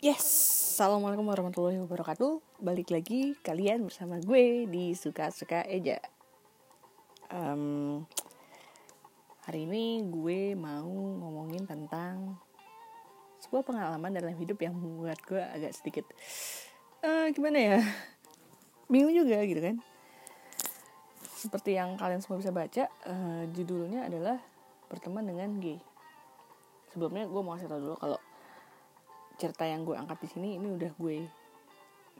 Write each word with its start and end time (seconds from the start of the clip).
Yes, 0.00 0.24
Assalamualaikum 0.80 1.28
warahmatullahi 1.28 1.76
wabarakatuh. 1.84 2.40
Balik 2.56 2.88
lagi 2.88 3.36
kalian 3.44 3.84
bersama 3.84 4.16
gue 4.16 4.64
di 4.64 4.96
Suka-Suka 4.96 5.68
Eja. 5.68 6.00
Um, 7.28 8.08
Hari 9.44 9.68
ini 9.68 10.00
gue 10.08 10.56
mau 10.56 10.88
ngomongin 10.88 11.68
tentang 11.68 12.32
Sebuah 13.44 13.60
pengalaman 13.60 14.16
dalam 14.16 14.32
hidup 14.40 14.56
yang 14.64 14.72
membuat 14.72 15.20
gue 15.28 15.36
agak 15.36 15.76
sedikit 15.76 16.08
uh, 17.04 17.28
Gimana 17.36 17.60
ya? 17.60 17.78
Bingung 18.88 19.12
juga 19.12 19.36
gitu 19.44 19.60
kan? 19.60 19.84
Seperti 21.28 21.76
yang 21.76 22.00
kalian 22.00 22.24
semua 22.24 22.40
bisa 22.40 22.48
baca 22.48 22.88
uh, 23.04 23.44
Judulnya 23.52 24.08
adalah 24.08 24.40
Berteman 24.88 25.28
dengan 25.28 25.60
gay. 25.60 25.76
Sebelumnya 26.88 27.28
gue 27.28 27.40
mau 27.44 27.52
kasih 27.52 27.68
tau 27.68 27.84
dulu 27.84 28.00
kalau 28.00 28.16
cerita 29.40 29.64
yang 29.64 29.88
gue 29.88 29.96
angkat 29.96 30.20
di 30.20 30.28
sini 30.28 30.48
ini 30.60 30.68
udah 30.76 30.92
gue 31.00 31.24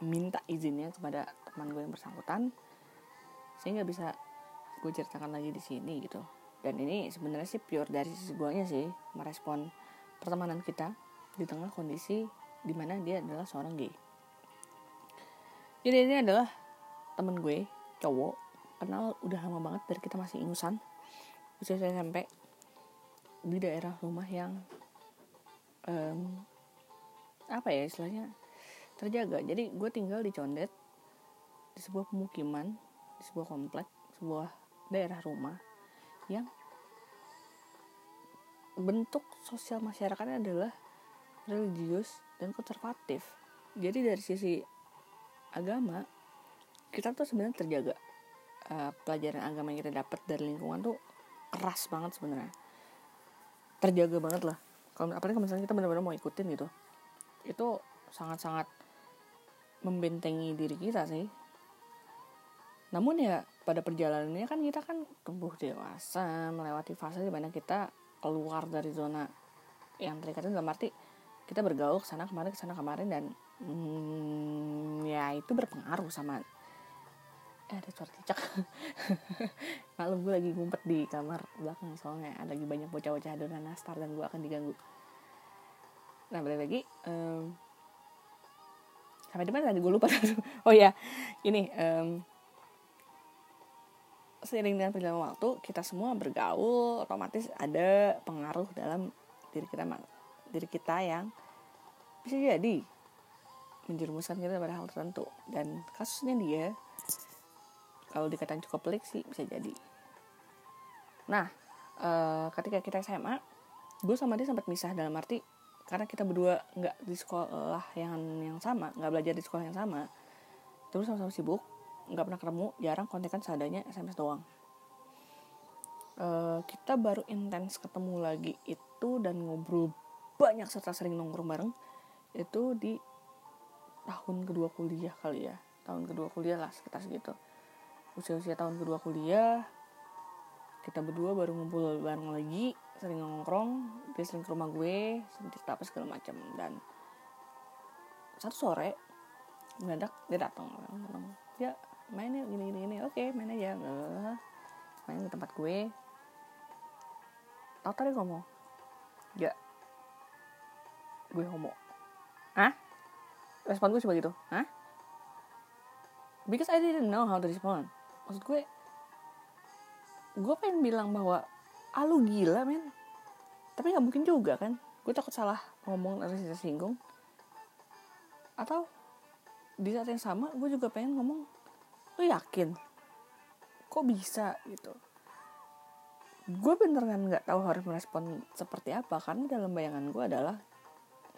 minta 0.00 0.40
izinnya 0.48 0.88
kepada 0.88 1.28
teman 1.52 1.68
gue 1.76 1.84
yang 1.84 1.92
bersangkutan. 1.92 2.48
Sehingga 3.60 3.84
bisa 3.84 4.16
gue 4.80 4.88
ceritakan 4.88 5.36
lagi 5.36 5.52
di 5.52 5.60
sini 5.60 6.00
gitu. 6.00 6.24
Dan 6.64 6.80
ini 6.80 7.12
sebenarnya 7.12 7.44
sih 7.44 7.60
pure 7.60 7.88
dari 7.92 8.08
sisi 8.08 8.32
gue 8.32 8.48
sih 8.64 8.88
merespon 9.12 9.68
pertemanan 10.16 10.64
kita 10.64 10.96
di 11.36 11.44
tengah 11.44 11.68
kondisi 11.68 12.24
di 12.64 12.72
mana 12.72 12.96
dia 13.04 13.20
adalah 13.20 13.44
seorang 13.44 13.76
gay. 13.76 13.92
Jadi 15.84 15.96
ini 16.08 16.16
adalah 16.24 16.48
temen 17.16 17.36
gue 17.40 17.68
cowok 18.00 18.34
kenal 18.80 19.16
udah 19.20 19.40
lama 19.44 19.60
banget 19.60 19.82
dari 19.92 20.00
kita 20.00 20.16
masih 20.16 20.40
ingusan 20.40 20.80
usia 21.60 21.76
SMP 21.76 22.24
di 23.44 23.60
daerah 23.60 23.92
rumah 24.00 24.24
yang 24.24 24.56
um, 25.84 26.44
apa 27.50 27.74
ya 27.74 27.90
istilahnya 27.90 28.30
terjaga. 28.96 29.42
Jadi 29.42 29.74
gue 29.74 29.90
tinggal 29.90 30.22
di 30.22 30.30
Condet 30.30 30.70
di 31.74 31.80
sebuah 31.82 32.08
pemukiman 32.14 32.70
di 33.18 33.22
sebuah 33.26 33.46
komplek 33.50 33.86
sebuah 34.16 34.48
daerah 34.88 35.18
rumah 35.22 35.56
yang 36.30 36.46
bentuk 38.78 39.26
sosial 39.44 39.82
masyarakatnya 39.82 40.40
adalah 40.40 40.72
religius 41.50 42.22
dan 42.38 42.54
konservatif. 42.54 43.26
Jadi 43.76 43.98
dari 44.00 44.22
sisi 44.22 44.62
agama 45.52 46.06
kita 46.94 47.12
tuh 47.12 47.26
sebenarnya 47.26 47.66
terjaga. 47.66 47.94
Uh, 48.70 48.94
pelajaran 49.02 49.42
agama 49.42 49.74
yang 49.74 49.82
kita 49.82 49.90
dapat 49.90 50.20
dari 50.30 50.46
lingkungan 50.46 50.78
tuh 50.78 50.96
keras 51.50 51.90
banget 51.90 52.14
sebenarnya. 52.14 52.52
Terjaga 53.82 54.18
banget 54.22 54.42
lah. 54.46 54.58
Kalau 54.94 55.10
apalagi 55.16 55.34
kalau 55.34 55.44
misalnya 55.48 55.64
kita 55.66 55.74
benar-benar 55.74 56.04
mau 56.04 56.14
ikutin 56.14 56.46
gitu 56.54 56.68
itu 57.46 57.78
sangat-sangat 58.10 58.66
membentengi 59.86 60.52
diri 60.56 60.76
kita 60.76 61.08
sih. 61.08 61.24
Namun 62.90 63.22
ya 63.22 63.46
pada 63.62 63.80
perjalanannya 63.86 64.46
kan 64.50 64.60
kita 64.60 64.82
kan 64.82 65.06
tumbuh 65.22 65.54
dewasa 65.54 66.50
melewati 66.50 66.98
fase 66.98 67.22
di 67.22 67.30
mana 67.30 67.48
kita 67.48 67.88
keluar 68.18 68.66
dari 68.66 68.90
zona 68.90 69.24
yang 70.02 70.18
terikat 70.18 70.50
dalam 70.50 70.66
arti 70.68 70.90
kita 71.46 71.66
bergaul 71.66 72.02
sana 72.02 72.26
kemarin 72.26 72.54
sana 72.54 72.74
kemarin 72.74 73.08
dan 73.10 73.24
hmm, 73.62 75.06
ya 75.06 75.34
itu 75.34 75.50
berpengaruh 75.50 76.06
sama 76.10 76.42
eh 77.70 77.78
ada 77.78 77.90
suara 77.94 78.10
cicak. 78.10 78.38
Malam 79.98 80.26
gue 80.26 80.32
lagi 80.34 80.50
ngumpet 80.50 80.82
di 80.82 81.06
kamar 81.06 81.38
belakang 81.62 81.94
soalnya 81.94 82.34
ada 82.34 82.50
lagi 82.50 82.66
banyak 82.66 82.90
bocah-bocah 82.90 83.38
adonan 83.38 83.62
nastar 83.62 83.94
dan 83.94 84.10
gue 84.18 84.24
akan 84.26 84.42
diganggu 84.42 84.74
nah 86.30 86.40
balik 86.42 86.66
lagi 86.66 86.80
um, 87.06 87.54
sampai 89.30 89.50
mana 89.50 89.70
tadi 89.70 89.82
gue 89.82 89.92
lupa 89.92 90.10
oh 90.66 90.74
ya 90.74 90.94
ini 91.46 91.70
um, 91.74 92.22
seiring 94.40 94.80
dengan 94.80 94.90
perjalanan 94.94 95.34
waktu 95.34 95.60
kita 95.60 95.84
semua 95.84 96.16
bergaul 96.16 97.04
otomatis 97.04 97.50
ada 97.60 98.18
pengaruh 98.24 98.66
dalam 98.72 99.12
diri 99.52 99.66
kita 99.68 99.84
diri 100.50 100.68
kita 100.70 100.96
yang 101.04 101.28
bisa 102.24 102.36
jadi 102.36 102.82
menjerumuskan 103.90 104.38
kita 104.38 104.62
pada 104.62 104.76
hal 104.76 104.86
tertentu. 104.86 105.26
Dan 105.50 105.82
kasusnya 105.98 106.38
dia 106.38 106.64
kalau 108.10 108.26
dikatakan 108.26 108.62
cukup 108.66 108.90
pelik 108.90 109.04
sih 109.06 109.22
bisa 109.26 109.46
jadi. 109.46 109.74
Nah 111.30 111.46
uh, 112.02 112.48
ketika 112.54 112.82
kita 112.82 113.02
SMA 113.02 113.38
gue 114.00 114.16
sama 114.16 114.38
dia 114.40 114.48
sempat 114.48 114.64
misah 114.66 114.96
dalam 114.96 115.12
arti 115.18 115.44
karena 115.90 116.06
kita 116.06 116.22
berdua 116.22 116.62
nggak 116.78 117.02
di 117.02 117.18
sekolah 117.18 117.82
yang 117.98 118.14
yang 118.46 118.58
sama 118.62 118.94
nggak 118.94 119.10
belajar 119.10 119.34
di 119.34 119.42
sekolah 119.42 119.66
yang 119.66 119.74
sama. 119.74 120.06
Terus 120.94 121.10
sama-sama 121.10 121.34
sibuk 121.34 121.58
nggak 122.06 122.24
pernah 122.30 122.38
ketemu 122.38 122.66
jarang 122.78 123.06
kontekan 123.10 123.42
seadanya 123.42 123.82
sms 123.90 124.14
doang. 124.14 124.40
Uh, 126.14 126.62
kita 126.70 126.94
baru 126.94 127.26
intens 127.26 127.82
ketemu 127.82 128.22
lagi 128.22 128.54
itu 128.70 129.10
dan 129.18 129.40
ngobrol 129.42 129.90
banyak 130.38 130.70
serta 130.70 130.94
sering 130.94 131.18
nongkrong 131.18 131.48
bareng 131.48 131.70
itu 132.38 132.78
di 132.78 132.94
tahun 134.06 134.46
kedua 134.46 134.70
kuliah 134.70 135.12
kali 135.18 135.50
ya. 135.50 135.58
Tahun 135.82 136.06
kedua 136.06 136.30
kuliah 136.30 136.54
lah 136.54 136.70
sekitar 136.70 137.02
segitu. 137.02 137.34
Usia-usia 138.14 138.54
tahun 138.54 138.78
kedua 138.78 139.02
kuliah 139.02 139.66
kita 140.80 141.04
berdua 141.04 141.36
baru 141.36 141.52
ngumpul 141.52 142.00
bareng 142.00 142.32
lagi 142.32 142.72
sering 142.96 143.20
nongkrong 143.20 143.84
dia 144.16 144.24
sering 144.24 144.44
ke 144.44 144.50
rumah 144.52 144.68
gue 144.72 145.20
sering 145.36 145.50
cerita 145.52 145.76
apa 145.76 145.84
segala 145.84 146.16
macam. 146.16 146.34
Dan 146.56 146.72
satu 148.40 148.56
sore 148.56 148.96
mendadak 149.80 150.12
dia 150.28 150.40
datang. 150.40 150.68
Ya 151.60 151.76
mainnya 152.12 152.44
gini 152.48 152.72
gini 152.72 152.78
gini. 152.88 152.96
Oke 153.04 153.32
main 153.36 153.52
aja. 153.52 153.76
Main 155.08 155.24
di 155.24 155.30
tempat 155.32 155.52
gue. 155.52 155.92
Tau 157.84 157.92
tadi 157.92 158.12
ngomong 158.12 158.42
ya 159.36 159.52
gue 161.30 161.44
homo. 161.44 161.72
Ah 162.56 162.72
respon 163.68 163.92
gue 163.92 164.02
coba 164.02 164.16
gitu 164.16 164.32
ah 164.50 164.66
because 166.48 166.66
I 166.72 166.80
didn't 166.82 167.06
know 167.06 167.28
how 167.28 167.38
to 167.38 167.46
respond. 167.46 167.86
Maksud 168.26 168.42
gue 168.42 168.60
gue 170.38 170.54
pengen 170.62 170.82
bilang 170.84 171.10
bahwa 171.10 171.42
ah 171.94 172.06
gila 172.06 172.62
men. 172.62 172.82
Tapi 173.74 173.86
nggak 173.90 174.04
mungkin 174.04 174.22
juga 174.22 174.54
kan? 174.54 174.78
Gue 175.02 175.10
takut 175.16 175.34
salah 175.34 175.58
ngomong 175.88 176.22
atau 176.22 176.36
tersinggung. 176.36 176.94
Atau 178.54 178.86
di 179.80 179.96
saat 179.96 180.06
yang 180.06 180.20
sama 180.20 180.52
gue 180.54 180.68
juga 180.70 180.92
pengen 180.92 181.18
ngomong 181.18 181.40
lu 182.20 182.24
yakin? 182.28 182.76
Kok 183.90 184.04
bisa? 184.06 184.54
Gitu. 184.68 184.92
Gue 186.50 186.74
bener 186.78 187.02
kan 187.02 187.20
nggak 187.26 187.44
tahu 187.46 187.60
harus 187.66 187.82
merespon 187.86 188.42
seperti 188.54 188.94
apa 188.94 189.18
karena 189.18 189.50
dalam 189.50 189.70
bayangan 189.74 190.04
gue 190.14 190.22
adalah 190.22 190.56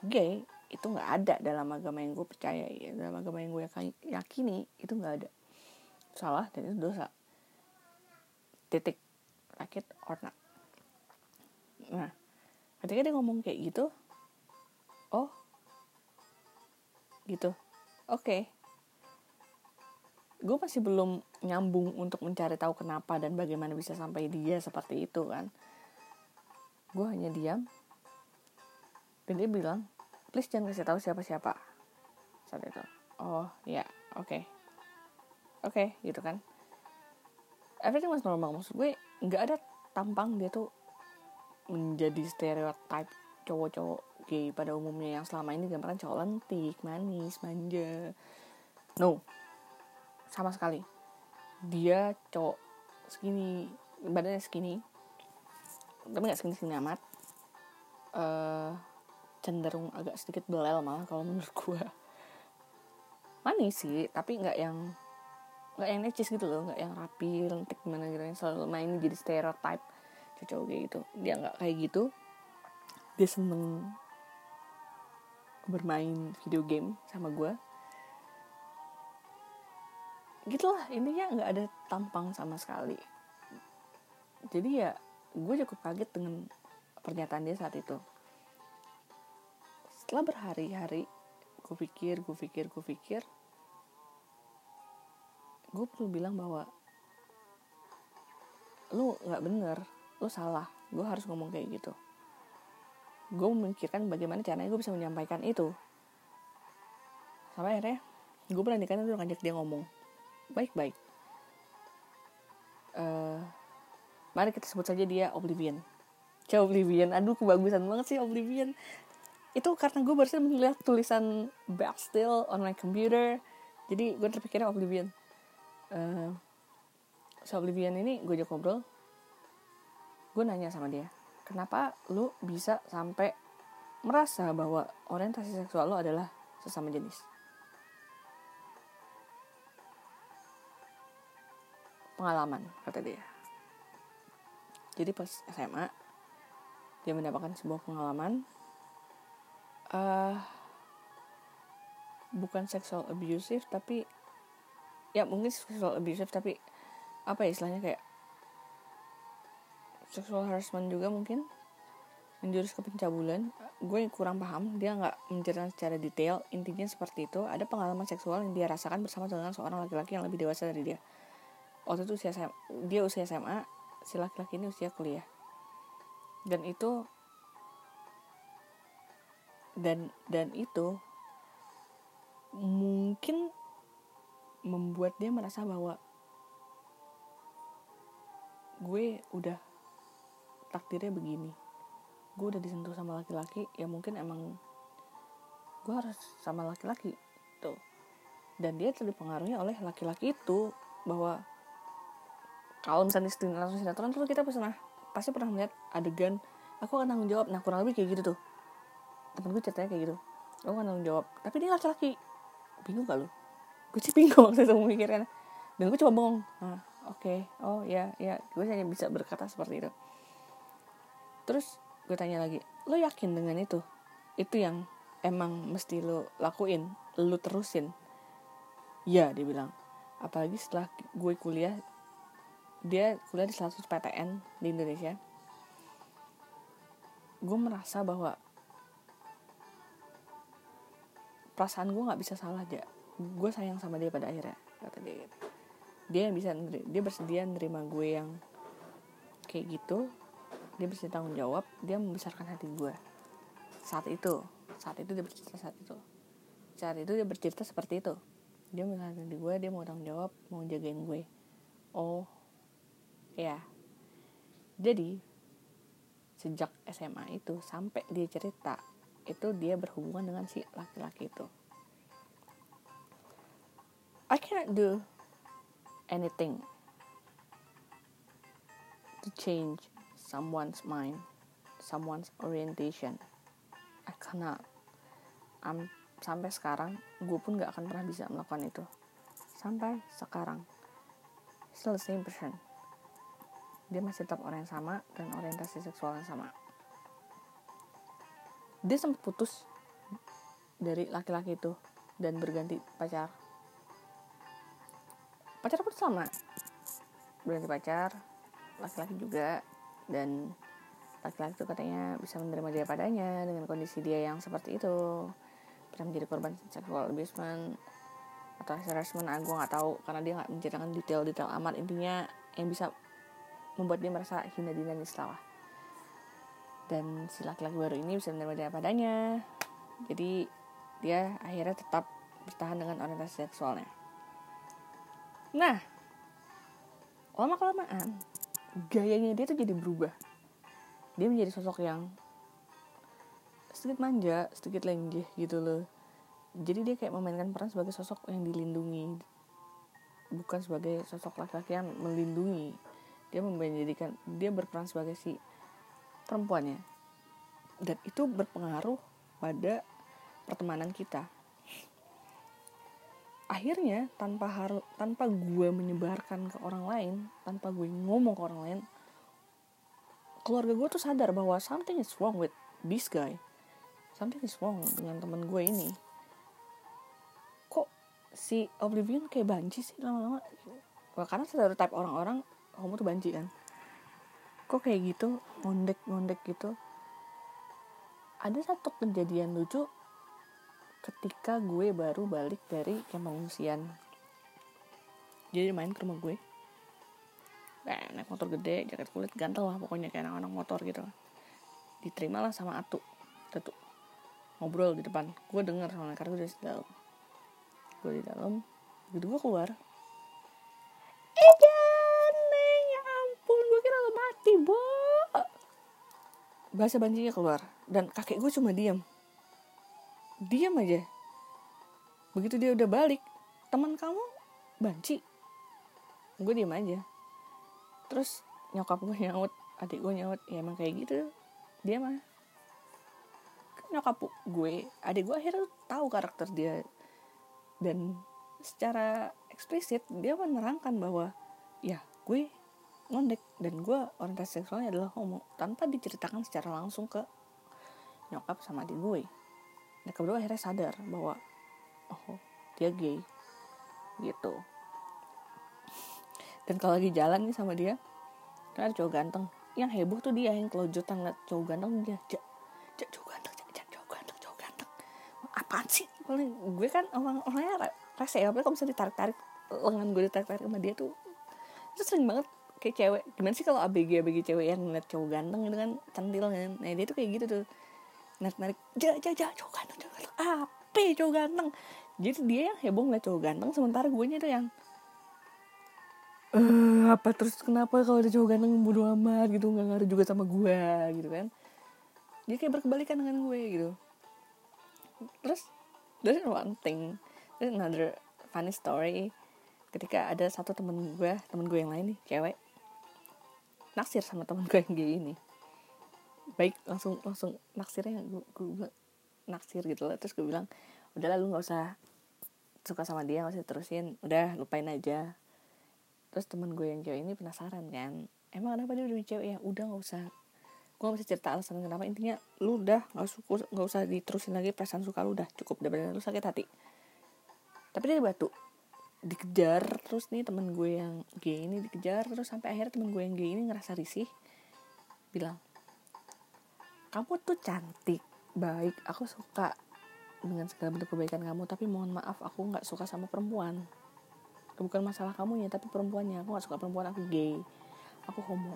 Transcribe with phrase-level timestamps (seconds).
[0.04, 0.42] gay
[0.72, 2.92] itu nggak ada dalam agama yang gue percaya ya.
[2.92, 3.64] Dalam agama yang gue
[4.04, 5.30] yakini itu nggak ada.
[6.12, 7.09] Salah dan itu dosa
[8.72, 8.97] titik
[9.60, 10.33] sakit or not.
[11.93, 12.09] Nah
[12.81, 13.93] ketika dia ngomong kayak gitu
[15.12, 15.28] oh
[17.28, 17.53] gitu.
[18.09, 18.25] Oke.
[18.25, 18.43] Okay.
[20.43, 25.31] gue masih belum nyambung untuk mencari tahu kenapa dan bagaimana bisa sampai dia seperti itu
[25.31, 25.47] kan.
[26.91, 27.62] Gue hanya diam.
[29.22, 29.87] Dan dia bilang
[30.34, 31.54] please jangan kasih tahu siapa-siapa.
[32.51, 32.83] Saat itu.
[33.22, 33.86] Oh ya
[34.18, 34.27] oke.
[34.27, 34.42] Okay.
[35.63, 36.42] oke okay, gitu kan
[37.82, 39.56] everything was normal maksud gue nggak ada
[39.92, 40.72] tampang dia tuh
[41.70, 43.06] menjadi stereotip
[43.46, 48.14] cowok-cowok gay pada umumnya yang selama ini gambaran cowok lentik, manis, manja.
[48.98, 49.18] No,
[50.30, 50.78] sama sekali.
[51.66, 52.56] Dia cowok
[53.10, 53.66] segini,
[54.02, 54.74] badannya segini,
[56.06, 57.00] tapi nggak segini segini amat.
[58.12, 58.76] Uh,
[59.42, 61.82] cenderung agak sedikit belel malah kalau menurut gue.
[63.42, 64.94] Manis sih, tapi nggak yang
[65.80, 69.16] nggak yang necis gitu loh, nggak yang rapi, lentik gimana gitu yang selalu main jadi
[69.16, 69.80] stereotip
[70.42, 71.01] cowok kayak gitu.
[71.22, 72.03] Dia nggak kayak gitu.
[73.15, 73.95] Dia seneng
[75.71, 77.54] bermain video game sama gue
[80.42, 82.98] gitulah intinya nggak ada tampang sama sekali.
[84.51, 84.91] Jadi ya
[85.39, 86.51] gue cukup kaget dengan
[86.98, 87.95] pernyataan dia saat itu.
[90.03, 91.07] Setelah berhari-hari
[91.63, 93.22] gue pikir gue pikir gue pikir
[95.72, 96.69] gue perlu bilang bahwa
[98.92, 99.78] lu nggak bener
[100.21, 100.69] lu salah.
[100.92, 101.92] Gue harus ngomong kayak gitu.
[103.33, 105.72] Gue memikirkan bagaimana caranya gue bisa menyampaikan itu.
[107.57, 107.98] Sampai akhirnya
[108.53, 109.89] gue beranikan itu ngajak dia ngomong.
[110.53, 110.92] Baik-baik.
[112.92, 113.41] Uh,
[114.36, 115.80] mari kita sebut saja dia Oblivion.
[116.45, 117.16] Coba Oblivion.
[117.16, 118.77] Aduh kebagusan banget sih Oblivion.
[119.57, 123.41] Itu karena gue barusan melihat tulisan Bastille on my computer.
[123.89, 125.09] Jadi gue terpikirnya Oblivion
[125.92, 126.33] uh,
[127.44, 128.80] so Oblivion ini gue ajak ngobrol.
[130.33, 131.12] Gue nanya sama dia
[131.53, 133.34] kenapa lu bisa sampai
[134.03, 136.33] merasa bahwa orientasi seksual lo adalah
[136.65, 137.21] sesama jenis?
[142.16, 143.21] Pengalaman kata dia.
[144.97, 145.86] Jadi pas SMA
[147.03, 148.47] dia mendapatkan sebuah pengalaman
[149.91, 150.39] uh,
[152.30, 154.06] bukan sexual abusive tapi
[155.12, 156.56] ya mungkin sexual abusive tapi
[157.28, 158.03] apa ya istilahnya kayak
[160.12, 161.48] sexual harassment juga mungkin.
[162.44, 163.48] Menjurus ke pencabulan.
[163.80, 166.44] Gue kurang paham dia nggak menceritakan secara detail.
[166.53, 167.48] Intinya seperti itu.
[167.48, 170.98] Ada pengalaman seksual yang dia rasakan bersama dengan seorang laki-laki yang lebih dewasa dari dia.
[171.88, 172.54] Waktu itu usia SMA,
[172.86, 173.65] dia usia SMA
[174.04, 175.24] si laki-laki ini usia kuliah.
[176.42, 177.06] Dan itu
[179.72, 181.00] dan dan itu
[182.53, 183.48] mungkin
[184.62, 185.98] membuat dia merasa bahwa
[188.82, 189.59] gue udah
[190.70, 191.50] takdirnya begini.
[192.38, 194.56] Gue udah disentuh sama laki-laki ya mungkin emang
[195.82, 197.14] gue harus sama laki-laki
[197.59, 197.78] tuh.
[198.59, 200.70] Dan dia terpengaruhi oleh laki-laki itu
[201.03, 201.42] bahwa
[202.82, 204.74] kalau misalnya langsung sinetron tuh kita pernah
[205.15, 206.38] pasti pernah melihat adegan
[206.78, 207.47] aku akan tanggung jawab.
[207.50, 208.38] Nah kurang lebih kayak gitu tuh.
[209.34, 210.16] Temen gue ceritanya kayak gitu.
[210.66, 211.24] Aku akan tanggung jawab.
[211.42, 212.15] Tapi dia laki-laki.
[212.86, 213.41] Bingung gak lu
[213.92, 215.28] gue sih bingung itu memikirkan
[215.77, 217.22] dan gue coba bohong nah oke.
[217.22, 217.39] Okay.
[217.62, 218.39] oh ya ya.
[218.54, 219.91] Gue hanya bisa berkata seperti itu.
[221.48, 223.83] Terus gue tanya lagi lo yakin dengan itu?
[224.39, 224.86] Itu yang
[225.22, 227.91] emang mesti lo lakuin lo terusin?
[229.06, 229.71] Ya dia bilang.
[230.22, 231.74] Apalagi setelah gue kuliah
[232.83, 235.15] dia kuliah di salah satu PTN di Indonesia.
[237.42, 238.39] Gue merasa bahwa
[241.59, 242.80] perasaan gue nggak bisa salah aja
[243.39, 245.36] gue sayang sama dia pada akhirnya kata dia gitu.
[246.13, 246.51] dia yang bisa
[246.89, 248.28] dia bersedia nerima gue yang
[249.47, 250.10] kayak gitu
[250.80, 252.95] dia bisa tanggung jawab dia membesarkan hati gue.
[253.84, 254.42] Saat itu
[254.80, 255.97] saat itu dia bercerita saat itu.
[256.75, 258.14] Saat itu dia bercerita seperti itu.
[258.73, 261.23] Dia membesarkan hati gue dia mau tanggung jawab mau jagain gue.
[261.92, 262.25] Oh
[263.37, 263.57] ya
[264.83, 265.21] jadi
[266.37, 268.76] sejak SMA itu sampai dia cerita
[269.30, 271.47] itu dia berhubungan dengan si laki-laki itu
[274.32, 275.04] I cannot do
[276.08, 276.64] anything
[279.20, 279.84] to change
[280.16, 281.20] someone's mind
[281.82, 283.18] someone's orientation.
[284.06, 284.62] I cannot.
[285.66, 285.90] I'm,
[286.23, 288.84] sampai sekarang gue pun gak akan pernah bisa melakukan itu.
[289.58, 290.62] Sampai sekarang.
[291.74, 292.54] Still the same person.
[293.90, 296.48] Dia masih tetap orang yang sama dan orientasi seksual yang sama.
[298.82, 299.66] Dia sempat putus
[300.78, 301.74] dari laki-laki itu
[302.18, 303.41] dan berganti pacar
[305.62, 306.25] pacar pun sama.
[307.47, 308.11] Berganti pacar
[308.83, 309.62] laki-laki juga.
[310.11, 310.50] Dan
[311.23, 315.31] laki-laki itu katanya bisa menerima dia padanya dengan kondisi dia yang seperti itu.
[315.95, 317.78] Pernah menjadi korban seksual abusement
[318.61, 319.31] atau harassment.
[319.31, 321.78] Ah, gue nggak tahu karena dia nggak menceritakan detail-detail amat.
[321.78, 322.26] Intinya
[322.59, 322.90] yang bisa
[323.78, 325.40] membuat dia merasa hina dina salah
[326.92, 329.16] dan si laki-laki baru ini bisa menerima dia padanya.
[330.12, 330.45] Jadi
[331.00, 332.04] dia akhirnya tetap
[332.45, 334.01] bertahan dengan orientasi seksualnya
[335.52, 335.76] nah
[337.37, 338.16] lama kelamaan
[338.88, 340.12] gayanya dia tuh jadi berubah.
[341.21, 342.09] Dia menjadi sosok yang
[343.73, 345.82] sedikit manja sedikit lenggeh gitu loh.
[346.52, 349.21] Jadi dia kayak memainkan peran sebagai sosok yang dilindungi.
[350.32, 352.73] Bukan sebagai sosok laki-laki yang melindungi.
[353.32, 355.37] Dia menjadikan dia berperan sebagai si
[356.28, 356.80] perempuannya.
[357.80, 359.00] Dan itu berpengaruh
[359.40, 359.85] pada
[360.49, 361.28] pertemanan kita
[363.52, 368.78] akhirnya tanpa harus tanpa gue menyebarkan ke orang lain tanpa gue ngomong ke orang lain
[370.42, 372.50] keluarga gue tuh sadar bahwa something is wrong with
[372.82, 373.38] this guy.
[374.18, 375.88] Something is wrong dengan temen gue ini.
[377.71, 377.88] Kok
[378.35, 380.42] si Oblivion kayak banci sih lama-lama?
[381.14, 382.42] Wah, karena stereotype orang-orang
[382.76, 383.47] homo tuh banci kan.
[384.66, 386.75] Kok kayak gitu ngondek ngondek gitu.
[388.42, 389.87] Ada satu kejadian lucu
[391.02, 393.90] ketika gue baru balik dari kamp pengungsian
[395.52, 396.38] jadi main ke rumah gue.
[397.85, 401.02] Nah, naik motor gede jaket kulit ganteng lah pokoknya kayak anak-anak motor gitu
[402.00, 403.02] diterima lah sama Atu.
[403.52, 403.75] Atu
[404.62, 405.35] ngobrol di depan.
[405.50, 406.87] Gue denger soalnya karena gue di dalam.
[408.00, 408.52] Gue di dalam.
[409.11, 409.68] Begitu gue keluar.
[411.35, 411.54] Eh
[412.32, 414.52] Neng, ya ampun gue kira lo mati
[416.73, 417.61] bahasa banjinya keluar.
[417.85, 419.04] Dan kakek gue cuma diam
[420.50, 421.06] diam aja.
[422.34, 423.22] Begitu dia udah balik
[423.70, 424.22] teman kamu
[424.82, 425.22] banci.
[426.40, 426.99] Gue diam aja.
[428.11, 428.42] Terus
[428.75, 431.30] nyokap gue nyaut adik gue nyaut ya emang kayak gitu.
[431.87, 432.18] Dia mah.
[433.92, 434.18] Nyokap
[434.49, 436.82] gue adik gue akhirnya tahu karakter dia.
[437.78, 438.18] Dan
[438.62, 441.34] secara eksplisit dia menerangkan bahwa
[441.82, 442.50] ya gue
[443.12, 445.44] ngondek dan gue orientasi seksualnya adalah homo.
[445.61, 447.20] Tanpa diceritakan secara langsung ke
[448.32, 449.22] nyokap sama adik gue
[450.02, 451.38] mereka berdua akhirnya sadar bahwa
[452.11, 452.38] oh
[452.78, 453.18] dia gay
[454.21, 454.52] gitu.
[456.62, 457.99] Dan kalau lagi jalan nih sama dia
[458.73, 459.44] kan ada cowok ganteng.
[459.75, 462.42] Yang heboh tuh dia yang kelojotan ngeliat cowok ganteng dia jak
[463.00, 464.88] jak cowok ganteng jak jak cowok ganteng cowok ganteng.
[465.52, 466.06] Apaan sih?
[466.23, 467.90] Paling gue kan orang orangnya
[468.21, 469.38] rese ya apalagi kalau misalnya ditarik tarik
[469.73, 471.12] lengan gue ditarik tarik sama dia tuh
[471.92, 472.47] itu sering banget
[472.80, 473.23] kayak cewek.
[473.37, 476.73] Gimana sih kalau abg abg cewek yang ngeliat cowok ganteng gitu kan centil kan?
[476.78, 477.64] Nah dia tuh kayak gitu tuh.
[478.42, 479.91] Narik narik ja ja ja cowok ganteng cowok ganteng
[480.42, 481.68] apa ya cowok ganteng?
[482.20, 484.66] Jadi dia yang heboh ngeliat cowok ganteng sementara gue nya tuh yang
[486.52, 489.49] eh apa terus kenapa kalau ada cowok ganteng bodo amat?
[489.49, 490.80] Gitu nggak ngaruh juga sama gue
[491.16, 491.46] gitu kan.
[492.44, 493.90] Dia kayak berkebalikan dengan gue gitu.
[495.40, 495.64] Terus
[496.20, 497.16] there's one thing
[497.56, 498.12] there's another
[498.52, 499.32] funny story.
[499.92, 502.56] Ketika ada satu temen gue temen gue yang lain nih cewek
[503.92, 505.34] naksir sama temen gue yang gay ini.
[506.58, 508.88] Baik langsung langsung naksirnya gue, gue, gue
[509.50, 510.70] naksir gitu lah terus gue bilang
[511.18, 511.96] udah lu nggak usah
[512.82, 514.18] suka sama dia nggak usah terusin.
[514.20, 515.38] Udah lupain aja.
[516.34, 519.46] Terus temen gue yang cewek ini penasaran kan emang kenapa dia udah cewek?
[519.56, 520.25] Ya udah nggak usah.
[520.99, 522.06] Gue gak bisa cerita alasan kenapa.
[522.06, 525.78] Intinya lu udah nggak suka nggak usah diterusin lagi perasaan suka lu udah cukup.
[525.82, 526.64] Daripada lu sakit hati.
[527.94, 528.50] Tapi dia batu.
[529.22, 533.38] Dikejar terus nih temen gue yang gay ini dikejar terus sampai akhirnya temen gue yang
[533.38, 534.26] gay ini ngerasa risih.
[535.30, 535.58] Bilang
[537.12, 539.73] kamu tuh cantik baik aku suka
[540.42, 543.87] dengan segala bentuk kebaikan kamu tapi mohon maaf aku nggak suka sama perempuan.
[544.76, 546.42] Bukan masalah kamu ya tapi perempuannya.
[546.42, 547.54] Aku nggak suka perempuan aku gay.
[548.26, 548.75] Aku homo.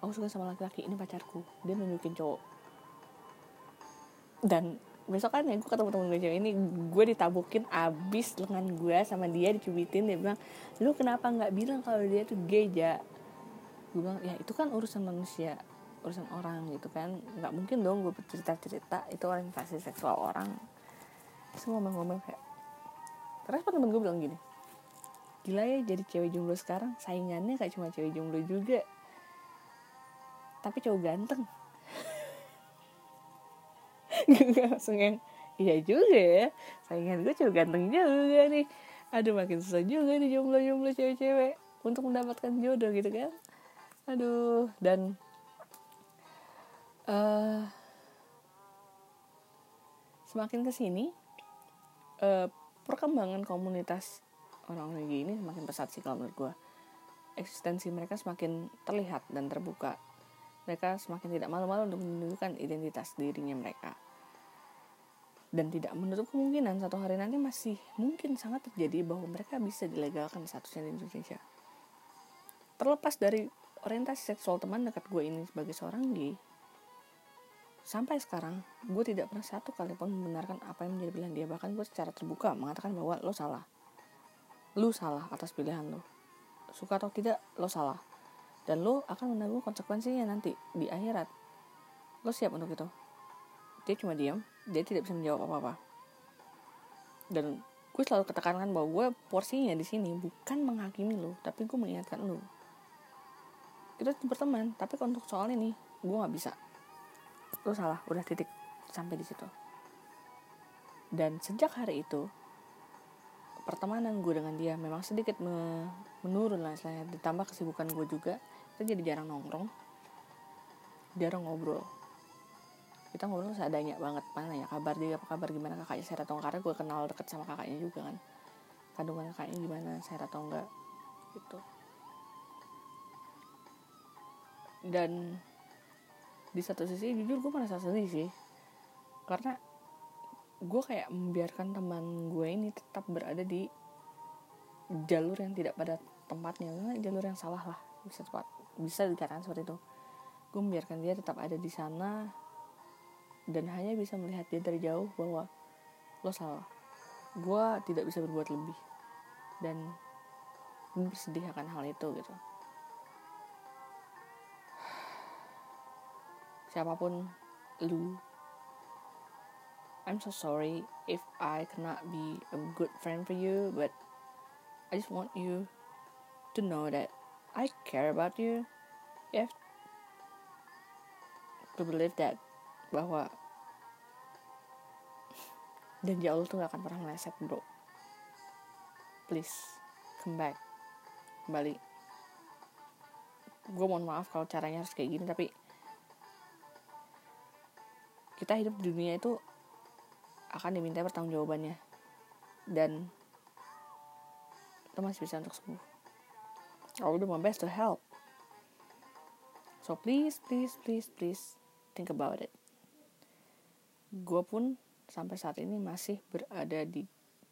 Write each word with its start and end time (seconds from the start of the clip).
Aku 0.00 0.16
suka 0.16 0.32
sama 0.32 0.48
laki-laki 0.48 0.88
ini 0.88 0.96
pacarku. 0.96 1.44
Dia 1.68 1.76
nunjukin 1.76 2.16
cowok. 2.16 2.40
Dan 4.40 4.80
besok 5.08 5.32
kan 5.32 5.44
ya 5.44 5.56
gue 5.56 5.64
ketemu 5.64 5.88
temen 5.88 6.06
gue 6.12 6.20
cewek 6.20 6.36
ini 6.36 6.50
gue 6.92 7.04
ditabukin 7.16 7.64
abis 7.72 8.36
lengan 8.44 8.76
gue 8.76 8.98
sama 9.08 9.24
dia 9.24 9.56
dicubitin 9.56 10.04
dia 10.04 10.20
bilang 10.20 10.36
lu 10.84 10.92
kenapa 10.92 11.32
nggak 11.32 11.48
bilang 11.56 11.80
kalau 11.80 12.04
dia 12.04 12.28
tuh 12.28 12.36
gay 12.44 12.68
ja? 12.68 13.00
Gue 13.96 14.04
bilang 14.04 14.20
ya 14.20 14.36
itu 14.36 14.52
kan 14.52 14.68
urusan 14.68 15.00
manusia 15.00 15.56
urusan 16.04 16.26
orang 16.34 16.68
gitu 16.70 16.88
kan. 16.90 17.18
Nggak 17.38 17.52
mungkin 17.54 17.76
dong 17.82 17.98
gue 18.06 18.12
bercerita 18.14 18.54
cerita 18.60 18.98
itu 19.10 19.24
orientasi 19.24 19.80
seksual 19.82 20.18
orang. 20.18 20.48
Semua 21.58 21.78
ngomong-ngomong 21.80 22.20
kayak 22.22 22.42
terus 23.48 23.64
temen 23.64 23.88
gue 23.88 24.02
bilang 24.04 24.20
gini 24.20 24.36
gila 25.48 25.64
ya 25.64 25.80
jadi 25.80 26.04
cewek 26.04 26.28
jomblo 26.36 26.52
sekarang. 26.52 26.92
Saingannya 27.00 27.56
kayak 27.56 27.72
cuma 27.72 27.88
cewek 27.88 28.12
jomblo 28.12 28.44
juga. 28.44 28.84
Tapi 30.60 30.84
cowok 30.84 31.00
ganteng. 31.00 31.42
Gue 34.28 34.64
langsung 34.68 35.00
yang 35.00 35.16
iya 35.58 35.80
juga 35.80 36.14
ya 36.14 36.46
saingan 36.86 37.24
gue 37.24 37.32
cowok 37.32 37.54
ganteng 37.56 37.88
juga 37.88 38.44
nih. 38.52 38.66
Aduh 39.08 39.32
makin 39.32 39.64
susah 39.64 39.80
juga 39.80 40.20
nih 40.20 40.36
jomblo-jomblo 40.36 40.92
cewek-cewek 40.92 41.56
untuk 41.80 42.04
mendapatkan 42.04 42.52
jodoh 42.60 42.92
gitu 42.92 43.08
kan. 43.08 43.32
Aduh 44.04 44.68
dan 44.84 45.16
uh, 47.08 47.64
semakin 50.28 50.62
ke 50.62 50.70
sini 50.70 51.10
uh, 52.20 52.46
perkembangan 52.84 53.42
komunitas 53.48 54.20
orang-orang 54.68 55.08
gini 55.08 55.32
semakin 55.40 55.64
pesat 55.64 55.88
sih 55.88 56.04
kalau 56.04 56.20
menurut 56.20 56.36
gue 56.36 56.52
eksistensi 57.38 57.86
mereka 57.94 58.18
semakin 58.18 58.66
terlihat 58.82 59.30
dan 59.30 59.46
terbuka. 59.46 59.94
Mereka 60.66 60.98
semakin 60.98 61.38
tidak 61.38 61.48
malu-malu 61.48 61.88
untuk 61.88 62.02
menunjukkan 62.02 62.58
identitas 62.58 63.14
dirinya 63.14 63.54
mereka. 63.54 63.94
Dan 65.48 65.72
tidak 65.72 65.96
menutup 65.96 66.28
kemungkinan 66.28 66.76
satu 66.82 67.00
hari 67.00 67.16
nanti 67.16 67.40
masih 67.40 67.78
mungkin 67.96 68.36
sangat 68.36 68.68
terjadi 68.68 69.00
bahwa 69.06 69.24
mereka 69.24 69.56
bisa 69.56 69.88
dilegalkan 69.88 70.44
statusnya 70.44 70.90
di 70.90 71.00
Indonesia. 71.00 71.40
Terlepas 72.76 73.16
dari 73.16 73.48
orientasi 73.86 74.36
seksual 74.36 74.60
teman 74.60 74.84
dekat 74.84 75.08
gue 75.08 75.22
ini 75.24 75.48
sebagai 75.48 75.72
seorang 75.72 76.04
gay, 76.12 76.36
sampai 77.88 78.20
sekarang 78.20 78.60
gue 78.84 79.04
tidak 79.08 79.32
pernah 79.32 79.46
satu 79.48 79.72
kali 79.72 79.96
pun 79.96 80.12
membenarkan 80.12 80.60
apa 80.68 80.84
yang 80.84 81.00
menjadi 81.00 81.12
pilihan 81.16 81.32
dia. 81.32 81.46
Bahkan 81.48 81.72
gue 81.72 81.86
secara 81.88 82.12
terbuka 82.12 82.52
mengatakan 82.52 82.92
bahwa 82.92 83.16
lo 83.24 83.32
salah. 83.32 83.64
Lo 84.76 84.92
salah 84.92 85.24
atas 85.32 85.56
pilihan 85.56 85.88
lo. 85.88 86.04
Suka 86.76 87.00
atau 87.00 87.08
tidak, 87.08 87.40
lo 87.56 87.72
salah. 87.72 87.96
Dan 88.68 88.84
lo 88.84 89.08
akan 89.08 89.32
menanggung 89.32 89.64
konsekuensinya 89.64 90.28
nanti 90.28 90.52
di 90.76 90.84
akhirat. 90.84 91.24
Lo 92.28 92.30
siap 92.36 92.52
untuk 92.52 92.68
itu? 92.68 92.84
Dia 93.88 93.96
cuma 93.96 94.12
diam, 94.12 94.44
dia 94.68 94.84
tidak 94.84 95.08
bisa 95.08 95.16
menjawab 95.16 95.48
apa-apa 95.48 95.88
dan 97.28 97.60
gue 97.92 98.02
selalu 98.04 98.24
ketekankan 98.28 98.68
bahwa 98.72 98.88
gue 98.88 99.06
porsinya 99.28 99.76
di 99.76 99.84
sini 99.84 100.16
bukan 100.16 100.58
menghakimi 100.64 101.16
lo 101.16 101.36
tapi 101.44 101.68
gue 101.68 101.78
mengingatkan 101.78 102.24
lo 102.24 102.40
kita 104.00 104.16
berteman 104.24 104.72
tapi 104.80 104.96
untuk 104.96 105.24
soal 105.28 105.52
ini 105.52 105.76
gue 106.00 106.16
nggak 106.16 106.32
bisa 106.32 106.52
lo 107.66 107.72
salah 107.74 107.98
udah 108.06 108.22
titik 108.22 108.46
sampai 108.92 109.16
di 109.18 109.24
situ. 109.26 109.46
Dan 111.08 111.40
sejak 111.40 111.72
hari 111.72 112.04
itu 112.04 112.28
pertemanan 113.64 114.20
gue 114.24 114.32
dengan 114.32 114.56
dia 114.56 114.76
memang 114.80 115.04
sedikit 115.04 115.36
menurun 116.24 116.60
lah 116.60 116.76
istilahnya. 116.76 117.08
Ditambah 117.08 117.48
kesibukan 117.48 117.88
gue 117.92 118.06
juga 118.08 118.34
kita 118.76 118.94
jadi 118.94 119.02
jarang 119.14 119.28
nongkrong 119.28 119.66
jarang 121.18 121.42
ngobrol. 121.44 121.82
Kita 123.10 123.26
ngobrol 123.26 123.56
seadanya 123.56 123.98
banget 123.98 124.22
mana 124.36 124.54
ya 124.54 124.66
kabar 124.68 124.94
dia 124.94 125.16
apa 125.18 125.26
kabar 125.26 125.48
gimana 125.50 125.74
kakaknya 125.82 126.04
saya 126.06 126.22
atau 126.22 126.38
karena 126.38 126.60
gue 126.60 126.74
kenal 126.76 127.00
deket 127.10 127.26
sama 127.26 127.44
kakaknya 127.48 127.76
juga 127.80 128.00
kan. 128.06 128.16
Kandungan 128.94 129.32
kakaknya 129.34 129.56
gimana 129.58 129.90
saya 130.04 130.24
atau 130.28 130.40
enggak 130.46 130.66
gitu. 131.34 131.58
Dan 134.86 135.36
di 136.52 136.62
satu 136.64 136.88
sisi 136.88 137.12
jujur 137.12 137.40
gue 137.42 137.52
merasa 137.52 137.76
sedih 137.80 138.08
sih. 138.08 138.28
Karena 139.28 139.56
gue 140.58 140.82
kayak 140.82 141.12
membiarkan 141.12 141.76
teman 141.76 142.04
gue 142.32 142.46
ini 142.48 142.68
tetap 142.74 143.04
berada 143.06 143.44
di 143.44 143.68
jalur 145.06 145.36
yang 145.38 145.52
tidak 145.52 145.76
pada 145.76 146.00
tempatnya. 146.26 146.96
Jalur 146.98 147.22
yang 147.24 147.38
salah 147.38 147.60
lah 147.62 147.78
bisa 148.04 148.24
tepat 148.24 148.48
bisa 148.78 149.04
dikatakan 149.06 149.42
seperti 149.44 149.68
itu. 149.68 149.76
Gue 150.54 150.60
membiarkan 150.64 151.04
dia 151.04 151.12
tetap 151.12 151.36
ada 151.36 151.56
di 151.58 151.68
sana 151.68 152.24
dan 153.48 153.64
hanya 153.68 153.96
bisa 153.96 154.16
melihat 154.16 154.48
dia 154.48 154.60
dari 154.60 154.80
jauh 154.80 155.08
bahwa 155.16 155.44
lo 156.24 156.32
salah. 156.32 156.64
Gue 157.36 157.64
tidak 157.84 158.08
bisa 158.08 158.24
berbuat 158.24 158.48
lebih. 158.48 158.78
Dan 159.58 159.76
gue 160.96 161.04
bersedih 161.04 161.44
akan 161.52 161.66
hal 161.68 161.84
itu 161.84 162.08
gitu 162.16 162.34
siapa 166.78 166.94
pun 166.94 167.26
lu 167.82 168.14
I'm 170.06 170.22
so 170.22 170.30
sorry 170.30 170.86
if 171.10 171.18
I 171.42 171.66
cannot 171.74 172.06
be 172.06 172.38
a 172.54 172.58
good 172.78 172.94
friend 173.02 173.26
for 173.26 173.34
you 173.34 173.74
but 173.74 173.90
I 174.94 175.02
just 175.02 175.10
want 175.10 175.34
you 175.34 175.66
to 176.54 176.62
know 176.62 176.86
that 176.86 177.10
I 177.58 177.66
care 177.82 178.14
about 178.14 178.38
you. 178.38 178.62
You 179.34 179.50
have 179.50 179.52
to 181.76 181.82
believe 181.82 182.14
that 182.22 182.38
bahwa 182.94 183.26
dan 186.06 186.22
Allah 186.22 186.46
tuh 186.46 186.62
gak 186.62 186.70
akan 186.70 186.86
pernah 186.86 187.10
meleset 187.10 187.34
bro. 187.42 187.58
Please 189.26 189.50
come 190.22 190.38
back. 190.38 190.54
Kembali. 191.42 191.74
Gue 193.66 193.86
mohon 193.90 194.06
maaf 194.06 194.30
kalau 194.30 194.46
caranya 194.46 194.86
harus 194.86 194.94
kayak 194.94 195.10
gini 195.18 195.26
tapi 195.26 195.50
kita 198.38 198.54
hidup 198.54 198.78
di 198.78 198.94
dunia 198.94 199.18
itu 199.18 199.34
akan 200.54 200.70
diminta 200.78 201.02
pertanggungjawabannya. 201.02 201.74
Dan 202.70 203.10
kita 204.90 205.00
masih 205.02 205.26
bisa 205.26 205.42
untuk 205.42 205.54
sembuh. 205.58 205.82
I 206.98 207.06
will 207.06 207.22
do 207.22 207.30
my 207.30 207.38
best 207.38 207.62
to 207.62 207.70
help. 207.70 208.02
So 209.82 209.94
please 209.94 210.42
please 210.46 210.74
please 210.82 211.06
please 211.10 211.58
think 211.94 212.10
about 212.10 212.42
it. 212.42 212.50
Gue 214.10 214.42
pun 214.42 214.78
sampai 215.08 215.38
saat 215.38 215.58
ini 215.62 215.78
masih 215.78 216.20
berada 216.28 216.84
di 216.84 217.06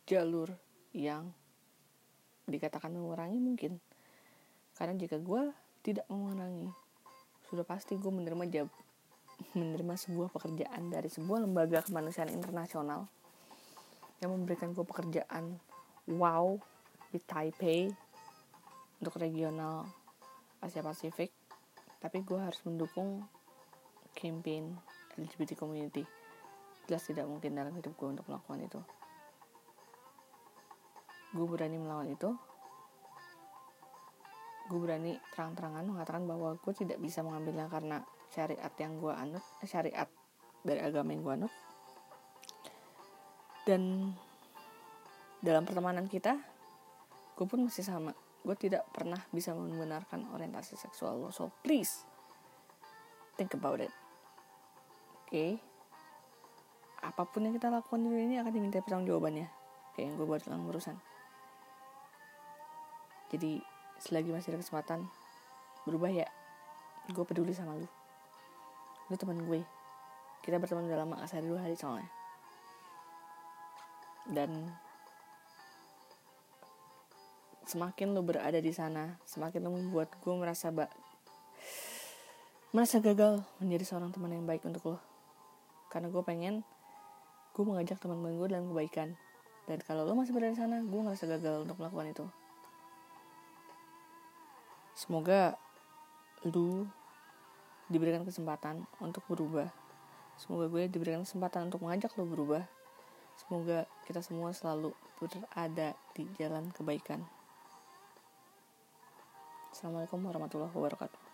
jalur 0.06 0.52
yang 0.92 1.30
dikatakan 2.46 2.94
mengurangi 2.94 3.38
mungkin. 3.38 3.78
Karena 4.76 4.98
jika 4.98 5.16
gue 5.22 5.54
tidak 5.86 6.06
mengurangi 6.10 6.68
sudah 7.46 7.62
pasti 7.62 7.94
gue 7.94 8.10
menerima 8.10 8.44
menerima 9.56 9.96
sebuah 9.96 10.28
pekerjaan 10.28 10.92
dari 10.92 11.08
sebuah 11.08 11.48
lembaga 11.48 11.80
kemanusiaan 11.80 12.28
internasional 12.28 13.08
yang 14.20 14.36
memberikan 14.36 14.76
gue 14.76 14.84
pekerjaan 14.84 15.56
wow 16.12 16.60
di 17.08 17.18
Taipei 17.24 17.88
untuk 19.00 19.16
regional 19.16 19.88
Asia 20.60 20.84
Pasifik 20.84 21.32
tapi 22.00 22.20
gue 22.22 22.36
harus 22.36 22.60
mendukung 22.68 23.24
campaign 24.16 24.72
LGBT 25.16 25.56
community. 25.56 26.04
Jelas 26.88 27.04
tidak 27.08 27.26
mungkin 27.28 27.56
dalam 27.56 27.72
hidup 27.76 27.92
gue 27.96 28.08
untuk 28.08 28.24
melakukan 28.28 28.60
itu. 28.62 28.80
Gue 31.34 31.46
berani 31.48 31.76
melawan 31.76 32.08
itu. 32.08 32.30
Gue 34.66 34.78
berani 34.82 35.16
terang-terangan 35.34 35.84
mengatakan 35.84 36.24
bahwa 36.24 36.54
gue 36.56 36.72
tidak 36.76 36.98
bisa 37.00 37.20
mengambilnya 37.26 37.66
karena 37.66 38.02
syariat 38.32 38.72
yang 38.80 38.98
gue 38.98 39.12
anut 39.12 39.44
eh, 39.62 39.68
syariat 39.68 40.08
dari 40.66 40.80
agama 40.82 41.14
yang 41.14 41.22
gue 41.22 41.34
anut. 41.34 41.52
Dan 43.66 44.14
dalam 45.42 45.66
pertemanan 45.66 46.06
kita 46.06 46.38
gue 47.36 47.46
pun 47.46 47.66
masih 47.66 47.86
sama. 47.86 48.14
Gue 48.46 48.54
tidak 48.54 48.86
pernah 48.94 49.18
bisa 49.34 49.50
membenarkan 49.54 50.30
orientasi 50.30 50.78
seksual 50.78 51.18
lo. 51.18 51.30
So 51.34 51.50
please 51.62 52.06
think 53.34 53.54
about 53.58 53.82
it. 53.82 53.92
Oke? 55.26 55.30
Okay? 55.30 55.52
apa 57.06 57.22
pun 57.22 57.46
yang 57.46 57.54
kita 57.54 57.70
lakukan 57.70 58.02
di 58.02 58.10
dunia 58.10 58.24
ini 58.26 58.36
akan 58.42 58.50
diminta 58.50 58.82
pertanggung 58.82 59.14
jawabannya 59.14 59.46
kayak 59.94 60.10
yang 60.10 60.14
gue 60.18 60.26
buat 60.26 60.42
dalam 60.42 60.66
urusan. 60.66 60.96
Jadi 63.30 63.62
selagi 64.02 64.34
masih 64.34 64.54
ada 64.54 64.60
kesempatan 64.60 65.06
berubah 65.86 66.10
ya. 66.10 66.26
Gue 67.14 67.22
peduli 67.22 67.54
sama 67.54 67.78
lu 67.78 67.86
lu 69.10 69.14
teman 69.14 69.38
gue. 69.46 69.62
Kita 70.42 70.58
berteman 70.58 70.86
dalam 70.86 71.10
lama 71.10 71.26
sehari 71.26 71.46
dua 71.50 71.62
hari 71.62 71.74
soalnya. 71.78 72.08
Dan 74.26 74.70
semakin 77.66 78.14
lo 78.14 78.22
berada 78.22 78.62
di 78.62 78.70
sana 78.70 79.18
semakin 79.26 79.66
lo 79.66 79.74
membuat 79.74 80.14
gue 80.22 80.34
merasa 80.38 80.70
bak 80.70 80.86
merasa 82.70 83.02
gagal 83.02 83.42
menjadi 83.58 83.82
seorang 83.82 84.14
teman 84.14 84.30
yang 84.30 84.46
baik 84.46 84.62
untuk 84.62 84.94
lo 84.94 84.98
karena 85.90 86.10
gue 86.14 86.22
pengen 86.22 86.62
gue 87.56 87.64
mengajak 87.64 87.96
teman-teman 87.96 88.36
gue 88.36 88.48
dalam 88.52 88.68
kebaikan. 88.68 89.16
Dan 89.64 89.80
kalau 89.82 90.04
lo 90.04 90.12
masih 90.12 90.36
berada 90.36 90.52
di 90.52 90.60
sana 90.60 90.84
gue 90.84 91.00
ngerasa 91.00 91.24
gagal 91.24 91.64
untuk 91.64 91.80
melakukan 91.80 92.12
itu. 92.12 92.26
Semoga 94.92 95.56
lu 96.44 96.84
diberikan 97.86 98.22
kesempatan 98.26 98.86
untuk 98.98 99.22
berubah. 99.30 99.70
Semoga 100.36 100.68
gue 100.68 100.88
diberikan 100.90 101.24
kesempatan 101.24 101.72
untuk 101.72 101.82
mengajak 101.82 102.12
lo 102.18 102.28
berubah. 102.28 102.64
Semoga 103.36 103.84
kita 104.08 104.20
semua 104.20 104.52
selalu 104.52 104.92
berada 105.20 105.96
di 106.12 106.24
jalan 106.36 106.68
kebaikan. 106.72 107.24
Assalamualaikum 109.72 110.24
warahmatullahi 110.24 110.72
wabarakatuh 110.72 111.25